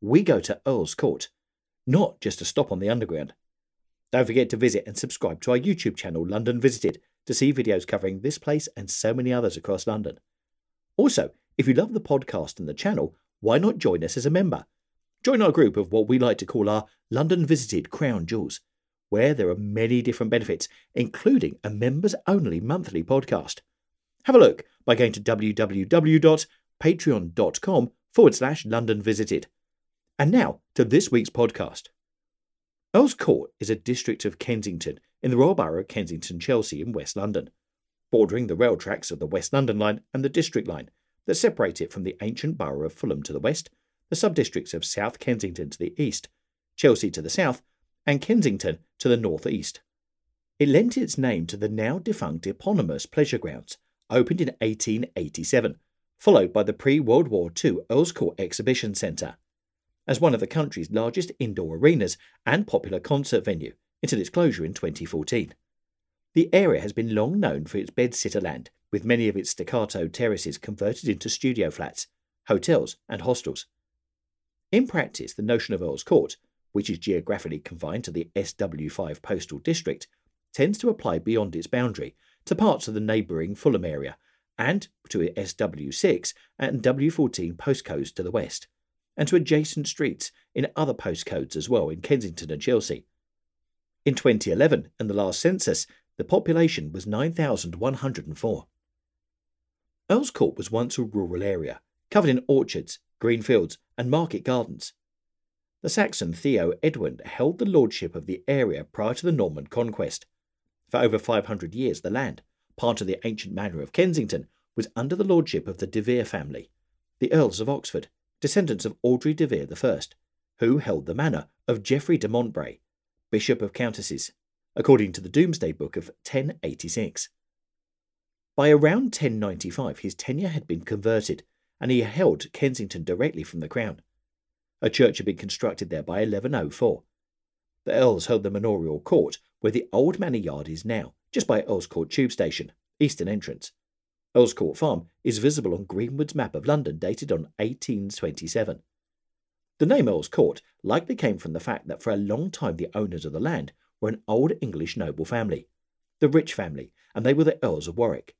[0.00, 1.28] we go to Earl's Court,
[1.86, 3.34] not just to stop on the Underground.
[4.12, 7.86] Don't forget to visit and subscribe to our YouTube channel, London Visited, to see videos
[7.86, 10.18] covering this place and so many others across London.
[10.96, 14.30] Also, if you love the podcast and the channel, why not join us as a
[14.30, 14.64] member?
[15.22, 18.60] Join our group of what we like to call our London Visited Crown Jewels,
[19.10, 23.60] where there are many different benefits, including a members only monthly podcast.
[24.24, 29.46] Have a look by going to www.patreon.com forward slash London Visited.
[30.20, 31.90] And now to this week's podcast.
[32.92, 36.90] Earl's Court is a district of Kensington in the Royal Borough of Kensington, Chelsea in
[36.90, 37.50] West London,
[38.10, 40.90] bordering the rail tracks of the West London Line and the District Line
[41.26, 43.70] that separate it from the ancient borough of Fulham to the west,
[44.10, 46.28] the sub-districts of South Kensington to the east,
[46.74, 47.62] Chelsea to the south,
[48.04, 49.82] and Kensington to the north-east.
[50.58, 53.78] It lent its name to the now defunct eponymous pleasure grounds,
[54.10, 55.76] opened in 1887,
[56.18, 59.36] followed by the pre-World War II Earl's Court Exhibition Centre
[60.08, 64.64] as one of the country's largest indoor arenas and popular concert venue until its closure
[64.64, 65.54] in 2014.
[66.34, 70.08] The area has been long known for its bedsitter land, with many of its stucco
[70.08, 72.06] terraces converted into studio flats,
[72.48, 73.66] hotels, and hostels.
[74.72, 76.36] In practice, the notion of Earl's Court,
[76.72, 80.08] which is geographically confined to the SW5 postal district,
[80.54, 82.14] tends to apply beyond its boundary
[82.46, 84.16] to parts of the neighbouring Fulham area
[84.56, 88.68] and to SW6 and W14 postcodes to the west
[89.18, 93.04] and to adjacent streets in other postcodes as well in Kensington and Chelsea.
[94.06, 95.86] In 2011, in the last census,
[96.16, 98.66] the population was 9,104.
[100.10, 101.80] Earl's Court was once a rural area,
[102.10, 104.94] covered in orchards, green fields, and market gardens.
[105.82, 110.26] The Saxon Theo Edwin held the lordship of the area prior to the Norman conquest.
[110.88, 112.42] For over 500 years, the land,
[112.76, 114.46] part of the ancient manor of Kensington,
[114.76, 116.70] was under the lordship of the De Vere family,
[117.18, 118.08] the Earls of Oxford,
[118.40, 120.00] descendants of Aubrey de Vere I,
[120.58, 122.78] who held the manor of Geoffrey de Montbray,
[123.30, 124.30] Bishop of Coutances,
[124.76, 127.28] according to the Domesday Book of 1086.
[128.56, 131.42] By around 1095, his tenure had been converted,
[131.80, 134.02] and he held Kensington directly from the Crown.
[134.80, 137.02] A church had been constructed there by 1104.
[137.84, 141.62] The Earls held the manorial court, where the old manor yard is now, just by
[141.62, 143.72] Earls Court tube station, eastern entrance.
[144.36, 148.82] Earls Court Farm is visible on Greenwood's map of London dated on 1827.
[149.78, 152.90] The name Earls Court likely came from the fact that for a long time the
[152.94, 155.66] owners of the land were an old English noble family,
[156.20, 158.36] the Rich family, and they were the Earls of Warwick.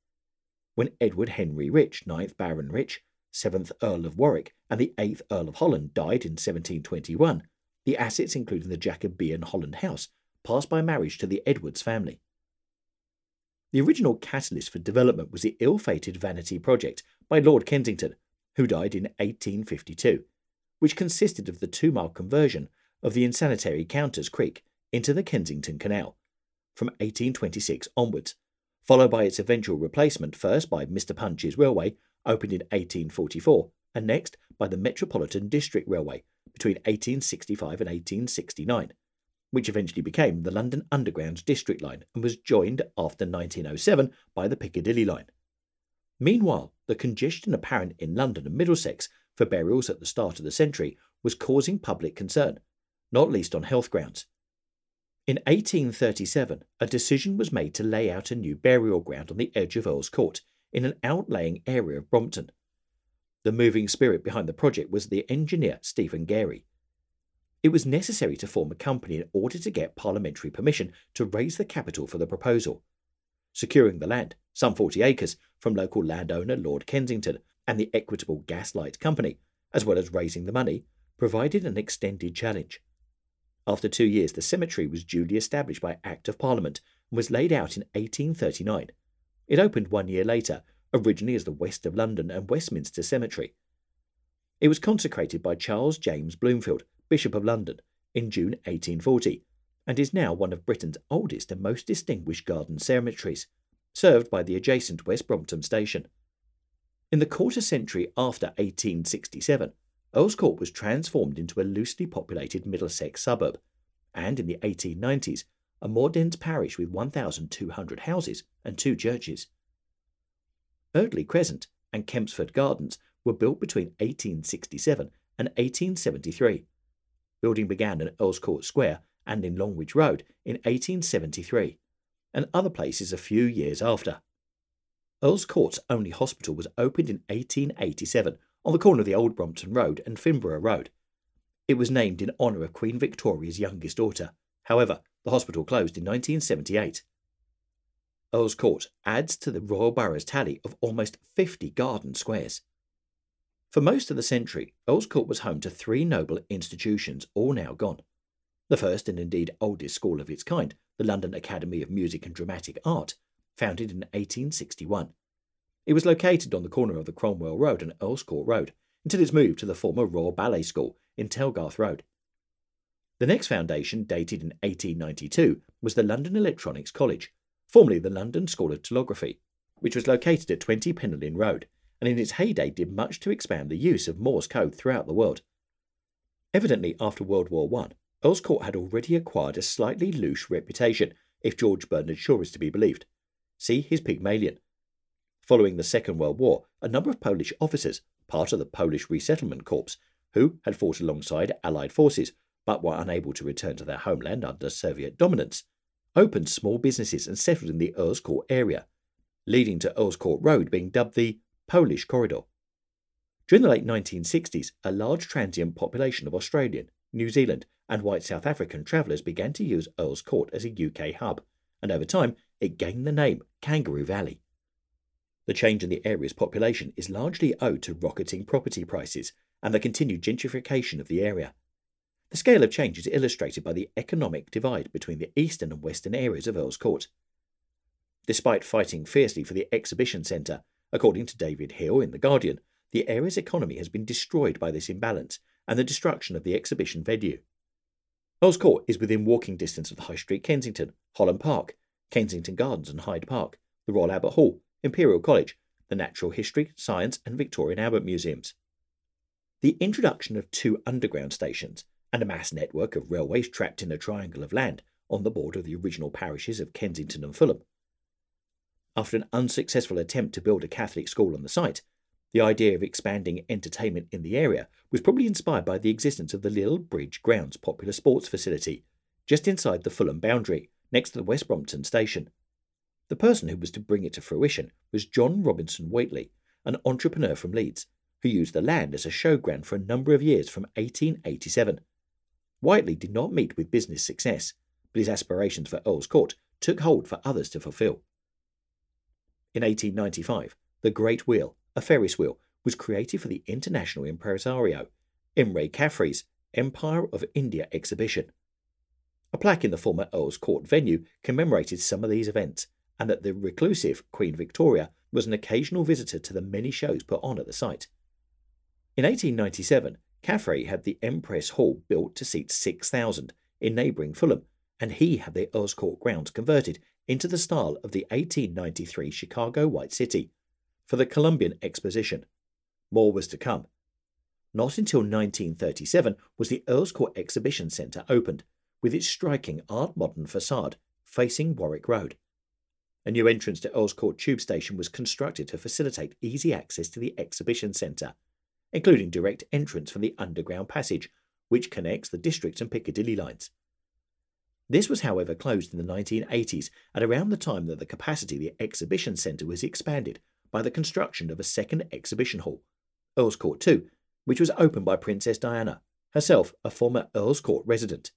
[0.74, 3.00] When Edward Henry Rich, 9th Baron Rich,
[3.32, 7.44] 7th Earl of Warwick, and the 8th Earl of Holland died in 1721,
[7.86, 10.08] the assets, including the Jacobean Holland House,
[10.44, 12.20] passed by marriage to the Edwardes family.
[13.70, 18.14] The original catalyst for development was the ill fated Vanity Project by Lord Kensington,
[18.56, 20.24] who died in 1852,
[20.78, 22.68] which consisted of the two mile conversion
[23.02, 26.16] of the insanitary Counters Creek into the Kensington Canal
[26.74, 28.36] from 1826 onwards,
[28.82, 31.14] followed by its eventual replacement first by Mr.
[31.14, 37.90] Punch's Railway, opened in 1844, and next by the Metropolitan District Railway between 1865 and
[37.90, 38.92] 1869
[39.50, 44.56] which eventually became the London Underground District Line and was joined after 1907 by the
[44.56, 45.26] Piccadilly Line.
[46.20, 50.50] Meanwhile, the congestion apparent in London and Middlesex for burials at the start of the
[50.50, 52.58] century was causing public concern,
[53.12, 54.26] not least on health grounds.
[55.26, 59.52] In 1837, a decision was made to lay out a new burial ground on the
[59.54, 60.40] edge of Earl's Court
[60.72, 62.50] in an outlying area of Brompton.
[63.44, 66.64] The moving spirit behind the project was the engineer Stephen Geary.
[67.62, 71.56] It was necessary to form a company in order to get parliamentary permission to raise
[71.56, 72.82] the capital for the proposal.
[73.52, 79.00] Securing the land, some 40 acres, from local landowner Lord Kensington and the Equitable Gaslight
[79.00, 79.38] Company,
[79.72, 80.84] as well as raising the money,
[81.18, 82.80] provided an extended challenge.
[83.66, 86.80] After two years, the cemetery was duly established by Act of Parliament
[87.10, 88.88] and was laid out in 1839.
[89.48, 90.62] It opened one year later,
[90.94, 93.54] originally as the West of London and Westminster Cemetery.
[94.60, 97.80] It was consecrated by Charles James Blomfield, Bishop of London,
[98.14, 99.44] in June 1840,
[99.86, 103.46] and is now one of Britain's oldest and most distinguished garden cemeteries,
[103.94, 106.06] served by the adjacent West Brompton station.
[107.10, 109.72] In the quarter century after 1867,
[110.14, 113.58] Earl's Court was transformed into a loosely populated Middlesex suburb,
[114.14, 115.44] and in the 1890s,
[115.80, 119.46] a more dense parish with 1,200 houses and two churches.
[120.94, 126.64] Eardley Crescent and Kempsford Gardens were built between 1867 and 1873.
[127.40, 131.78] Building began in Earl's Court Square and in Longridge Road in 1873,
[132.34, 134.20] and other places a few years after.
[135.22, 139.72] Earl's Court's only hospital was opened in 1887 on the corner of the Old Brompton
[139.72, 140.90] Road and Finborough Road.
[141.66, 144.30] It was named in honour of Queen Victoria's youngest daughter.
[144.64, 147.02] However, the hospital closed in 1978.
[148.32, 152.62] Earl's Court adds to the Royal Borough's tally of almost 50 garden squares.
[153.70, 157.74] For most of the century, Earl's Court was home to three noble institutions, all now
[157.74, 158.00] gone.
[158.70, 162.34] The first and indeed oldest school of its kind, the London Academy of Music and
[162.34, 163.14] Dramatic Art,
[163.58, 165.10] founded in 1861.
[165.84, 168.72] It was located on the corner of the Cromwell Road and Earl's Court Road
[169.04, 172.04] until its move to the former Royal Ballet School in Talgarth Road.
[173.20, 177.32] The next foundation, dated in 1892, was the London Electronics College,
[177.68, 179.40] formerly the London School of Telegraphy,
[179.76, 181.66] which was located at 20 Penywern Road
[182.00, 185.14] and in its heyday did much to expand the use of Morse code throughout the
[185.14, 185.42] world.
[186.54, 187.88] Evidently, after World War I,
[188.24, 192.58] Earl's Court had already acquired a slightly loose reputation, if George Bernard Shaw is to
[192.58, 193.06] be believed.
[193.58, 194.58] See his Pygmalion.
[195.42, 199.64] Following the Second World War, a number of Polish officers, part of the Polish Resettlement
[199.64, 199.96] Corps,
[200.34, 202.32] who had fought alongside Allied forces
[202.66, 205.64] but were unable to return to their homeland under Soviet dominance,
[206.14, 208.86] opened small businesses and settled in the Earl's Court area,
[209.46, 212.40] leading to Earl's Court Road being dubbed the Polish Corridor.
[213.46, 218.46] During the late 1960s, a large transient population of Australian, New Zealand, and white South
[218.46, 221.42] African travellers began to use Earl's Court as a UK hub,
[221.82, 224.40] and over time it gained the name Kangaroo Valley.
[225.46, 229.80] The change in the area's population is largely owed to rocketing property prices and the
[229.80, 231.52] continued gentrification of the area.
[232.30, 236.14] The scale of change is illustrated by the economic divide between the eastern and western
[236.14, 237.08] areas of Earl's Court.
[238.26, 240.62] Despite fighting fiercely for the exhibition centre
[240.92, 242.60] According to David Hill in The Guardian,
[242.92, 247.04] the area's economy has been destroyed by this imbalance and the destruction of the exhibition
[247.04, 247.40] venue.
[248.42, 251.76] Earl's Court is within walking distance of the High Street Kensington, Holland Park,
[252.10, 255.58] Kensington Gardens and Hyde Park, the Royal Albert Hall, Imperial College,
[255.88, 258.54] the Natural History, Science and Victoria and Albert Museums.
[259.60, 263.98] The introduction of two underground stations and a mass network of railways trapped in a
[263.98, 267.60] triangle of land on the border of the original parishes of Kensington and Fulham
[268.98, 271.82] after an unsuccessful attempt to build a Catholic school on the site,
[272.32, 276.42] the idea of expanding entertainment in the area was probably inspired by the existence of
[276.42, 278.82] the Lillie Bridge Grounds popular sports facility,
[279.24, 282.28] just inside the Fulham boundary, next to the West Brompton station.
[283.08, 286.32] The person who was to bring it to fruition was John Robinson Whitley,
[286.64, 287.86] an entrepreneur from Leeds,
[288.22, 291.78] who used the land as a showground for a number of years from 1887.
[292.60, 294.54] Whitley did not meet with business success,
[294.92, 298.00] but his aspirations for Earl's Court took hold for others to fulfil.
[299.54, 304.88] In 1895, the Great Wheel, a Ferris wheel, was created for the international impresario
[305.36, 306.24] Imre Kiralfy's
[306.54, 308.32] Empire of India exhibition.
[309.32, 312.66] A plaque in the former Earl's Court venue commemorated some of these events,
[312.98, 317.20] and that the reclusive Queen Victoria was an occasional visitor to the many shows put
[317.22, 317.86] on at the site.
[318.96, 324.42] In 1897, Caffrey had the Empress Hall built to seat 6,000 in neighbouring Fulham,
[324.80, 329.66] and he had the Earl's Court grounds converted into the style of the 1893 Chicago
[329.66, 330.30] White City
[330.86, 332.26] for the Columbian Exposition.
[332.90, 333.66] More was to come.
[334.54, 338.44] Not until 1937 was the Earl's Court Exhibition Centre opened,
[338.82, 342.16] with its striking art modern facade facing Warwick Road.
[343.04, 347.00] A new entrance to Earl's Court Tube Station was constructed to facilitate easy access to
[347.00, 348.14] the exhibition centre,
[348.72, 351.10] including direct entrance from the underground passage,
[351.48, 353.50] which connects the District and Piccadilly lines.
[354.70, 358.40] This was, however, closed in the 1980s at around the time that the capacity of
[358.42, 360.20] the exhibition centre was expanded
[360.50, 362.62] by the construction of a second exhibition hall,
[363.16, 363.86] Earl's Court 2,
[364.24, 365.80] which was opened by Princess Diana,
[366.12, 368.12] herself a former Earl's Court resident.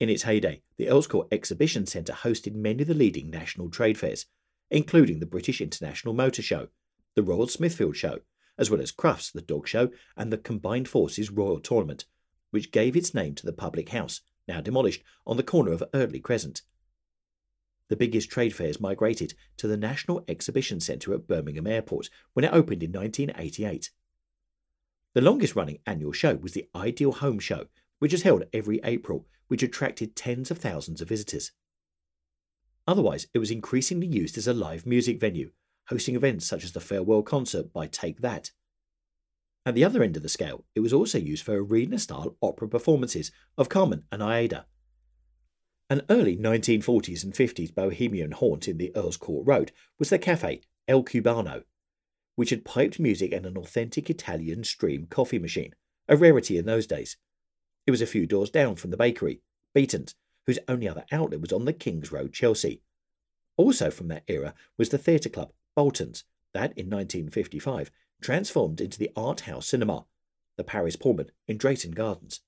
[0.00, 3.98] In its heyday, the Earl's Court Exhibition Centre hosted many of the leading national trade
[3.98, 4.26] fairs,
[4.70, 6.68] including the British International Motor Show,
[7.16, 8.20] the Royal Smithfield Show,
[8.56, 12.04] as well as Crufts, the dog show, and the Combined Forces Royal Tournament,
[12.50, 16.20] which gave its name to the public house, now demolished, on the corner of Eardley
[16.20, 16.62] Crescent.
[17.88, 22.52] The biggest trade fairs migrated to the National Exhibition Centre at Birmingham Airport when it
[22.52, 23.90] opened in 1988.
[25.14, 27.66] The longest running annual show was the Ideal Home Show,
[27.98, 31.52] which is held every April, which attracted tens of thousands of visitors.
[32.86, 35.50] Otherwise, it was increasingly used as a live music venue,
[35.88, 38.50] hosting events such as the farewell concert by Take That.
[39.66, 42.68] At the other end of the scale, it was also used for arena style opera
[42.68, 44.66] performances of Carmen and Aida.
[45.90, 50.62] An early 1940s and 50s bohemian haunt in the Earl's Court Road was the cafe
[50.86, 51.64] El Cubano,
[52.36, 55.74] which had piped music and an authentic Italian stream coffee machine,
[56.08, 57.16] a rarity in those days.
[57.86, 59.40] It was a few doors down from the bakery,
[59.74, 60.14] Beaton's,
[60.46, 62.82] whose only other outlet was on the King's Road, Chelsea.
[63.56, 66.24] Also from that era was the theatre club, Bolton's,
[66.54, 70.06] that in 1955 transformed into the Art House Cinema,
[70.56, 72.40] the Paris Pullman in Drayton Gardens.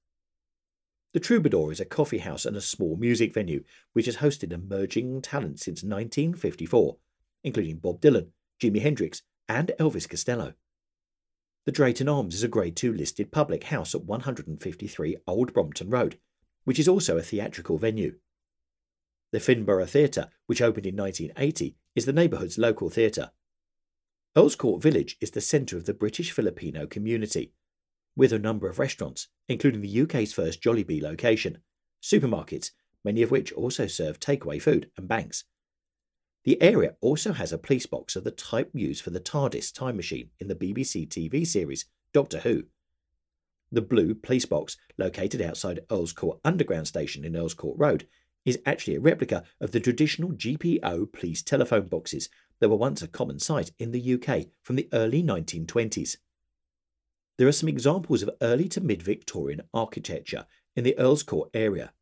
[1.12, 5.22] The Troubadour is a coffee house and a small music venue which has hosted emerging
[5.22, 6.96] talent since 1954,
[7.42, 8.28] including Bob Dylan,
[8.62, 10.54] Jimi Hendrix, and Elvis Costello.
[11.66, 16.18] The Drayton Arms is a Grade 2 listed public house at 153 Old Brompton Road,
[16.64, 18.16] which is also a theatrical venue.
[19.32, 23.30] The Finborough Theatre, which opened in 1980, is the neighbourhood's local theatre.
[24.36, 27.52] Earls Court Village is the centre of the British Filipino community,
[28.14, 31.58] with a number of restaurants, including the UK's first Jollibee location,
[32.00, 32.70] supermarkets,
[33.04, 35.44] many of which also serve takeaway food, and banks.
[36.44, 39.96] The area also has a police box of the type used for the TARDIS time
[39.96, 42.62] machine in the BBC TV series Doctor Who.
[43.72, 48.06] The blue police box, located outside Earls Court Underground Station in Earls Court Road,
[48.44, 52.28] is actually a replica of the traditional GPO police telephone boxes
[52.60, 56.18] that were once a common sight in the UK from the early 1920s.
[57.38, 61.92] There are some examples of early to mid Victorian architecture in the Earls Court area.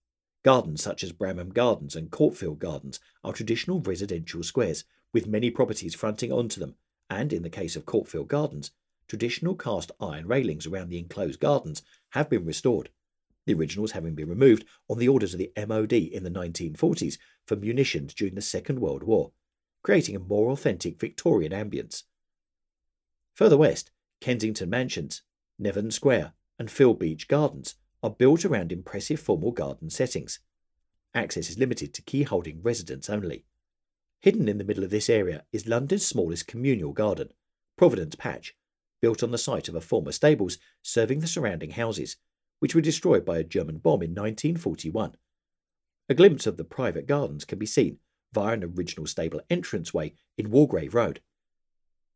[0.44, 5.94] Gardens such as Bramham Gardens and Courtfield Gardens are traditional residential squares with many properties
[5.94, 6.74] fronting onto them,
[7.08, 8.70] and in the case of Courtfield Gardens,
[9.08, 12.90] traditional cast iron railings around the enclosed gardens have been restored,
[13.46, 17.56] the originals having been removed on the orders of the MOD in the 1940s for
[17.56, 19.32] munitions during the Second World War,
[19.82, 22.04] creating a more authentic Victorian ambience.
[23.34, 25.22] Further west, Kensington Mansions,
[25.60, 30.40] Nevern Square, and Philbeach Gardens are built around impressive formal garden settings.
[31.14, 33.44] Access is limited to key holding residents only.
[34.20, 37.28] Hidden in the middle of this area is London's smallest communal garden,
[37.76, 38.56] Providence Patch,
[39.00, 42.16] built on the site of a former stables serving the surrounding houses,
[42.58, 45.16] which were destroyed by a German bomb in 1941.
[46.08, 47.98] A glimpse of the private gardens can be seen
[48.32, 51.20] via an original stable entranceway in Walgrave Road.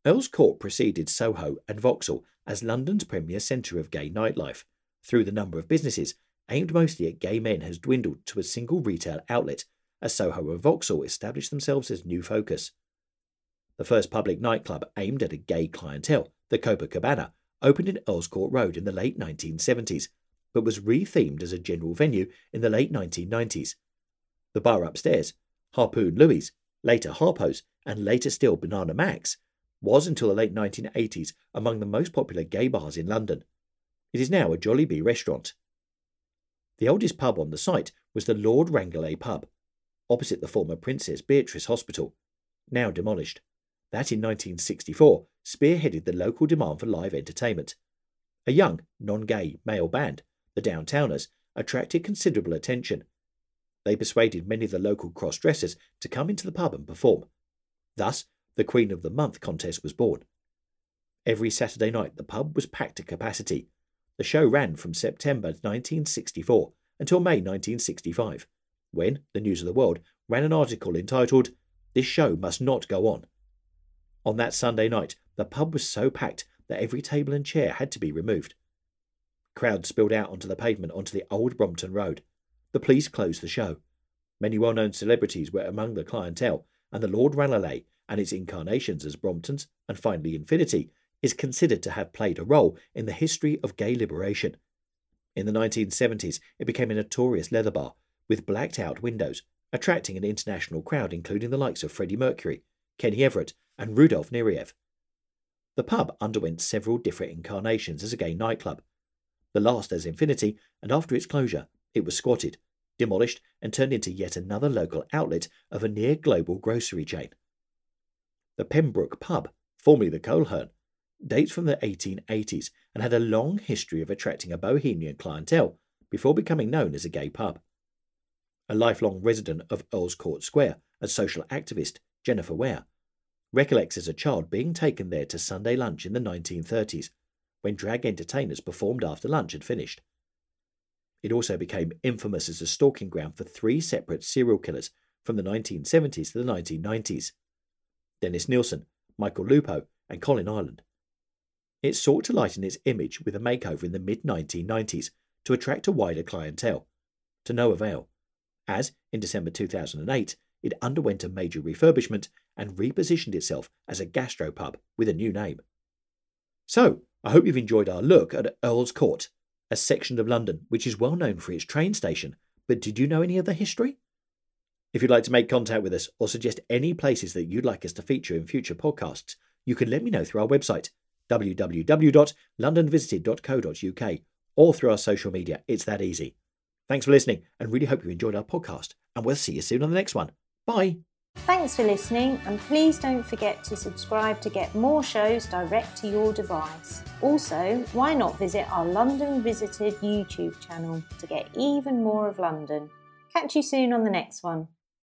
[0.05, 4.63] Earl's Court preceded Soho and Vauxhall as London's premier centre of gay nightlife,
[5.03, 6.15] through the number of businesses
[6.49, 9.63] aimed mostly at gay men has dwindled to a single retail outlet,
[10.01, 12.71] as Soho and Vauxhall established themselves as new focus.
[13.77, 18.51] The first public nightclub aimed at a gay clientele, the Copacabana, opened in Earls Court
[18.51, 20.09] Road in the late 1970s,
[20.53, 23.75] but was rethemed as a general venue in the late 1990s.
[24.53, 25.33] The bar upstairs,
[25.73, 26.51] Harpoon Louis,
[26.83, 29.37] later Harpo's, and later still Banana Max,
[29.81, 33.43] was until the late 1980s among the most popular gay bars in London.
[34.13, 35.53] It is now a Jollibee restaurant.
[36.77, 39.45] The oldest pub on the site was the Lord Ranelagh pub,
[40.09, 42.15] opposite the former Princess Beatrice Hospital,
[42.71, 43.41] now demolished.
[43.91, 47.75] That in 1964 spearheaded the local demand for live entertainment.
[48.47, 50.23] A young, non gay male band,
[50.55, 53.03] the Downtowners, attracted considerable attention.
[53.85, 57.25] They persuaded many of the local cross dressers to come into the pub and perform.
[57.97, 58.25] Thus,
[58.55, 60.23] the Queen of the Month contest was born.
[61.25, 63.67] Every Saturday night, the pub was packed to capacity,
[64.17, 68.45] the show ran from September 1964 until May 1965,
[68.91, 69.99] when the News of the World
[70.29, 71.49] ran an article entitled,
[71.93, 73.25] This Show Must Not Go On.
[74.23, 77.91] On that Sunday night, the pub was so packed that every table and chair had
[77.93, 78.53] to be removed.
[79.55, 82.21] Crowds spilled out onto the pavement onto the old Brompton Road.
[82.73, 83.77] The police closed the show.
[84.41, 89.05] Many well known celebrities were among the clientele, and the Lord Ranelagh and its incarnations
[89.05, 93.59] as Bromptons and finally Infinity is considered to have played a role in the history
[93.63, 94.57] of gay liberation.
[95.35, 97.93] In the 1970s, it became a notorious leather bar
[98.27, 102.63] with blacked out windows, attracting an international crowd including the likes of Freddie Mercury,
[102.97, 104.73] Kenny Everett, and Rudolf Nureyev.
[105.75, 108.81] The pub underwent several different incarnations as a gay nightclub.
[109.53, 112.57] The last as Infinity, and after its closure, it was squatted,
[112.97, 117.29] demolished, and turned into yet another local outlet of a near global grocery chain.
[118.57, 120.69] The Pembroke pub, formerly the Coleherne,
[121.25, 126.35] dates from the 1880s and had a long history of attracting a bohemian clientele before
[126.35, 127.59] becoming known as a gay pub.
[128.69, 132.85] A lifelong resident of Earl's Court Square and social activist Jennifer Ware
[133.51, 137.09] recollects as a child being taken there to Sunday lunch in the 1930s
[137.61, 140.01] when drag entertainers performed after lunch had finished.
[141.23, 144.91] It also became infamous as a stalking ground for three separate serial killers
[145.23, 147.31] from the 1970s to the 1990s
[148.21, 148.85] Dennis Nilsen,
[149.17, 150.81] Michael Lupo, and Colin Ireland.
[151.81, 155.11] It sought to lighten its image with a makeover in the mid 1990s
[155.45, 156.87] to attract a wider clientele,
[157.45, 158.07] to no avail,
[158.67, 164.75] as in December 2008 it underwent a major refurbishment and repositioned itself as a gastropub
[164.97, 165.59] with a new name.
[166.65, 169.29] So, I hope you've enjoyed our look at Earl's Court,
[169.73, 172.35] a section of London which is well known for its train station,
[172.67, 173.97] but did you know any of the history?
[174.93, 177.83] If you'd like to make contact with us or suggest any places that you'd like
[177.83, 180.91] us to feature in future podcasts, you can let me know through our website,
[181.29, 184.19] www.londonvisited.co.uk,
[184.55, 185.63] or through our social media.
[185.67, 186.35] It's that easy.
[186.87, 189.81] Thanks for listening and really hope you enjoyed our podcast, and we'll see you soon
[189.81, 190.29] on the next one.
[190.67, 190.97] Bye.
[191.45, 196.07] Thanks for listening, and please don't forget to subscribe to get more shows direct to
[196.07, 197.03] your device.
[197.21, 202.89] Also, why not visit our London Visited YouTube channel to get even more of London?
[203.31, 204.67] Catch you soon on the next one.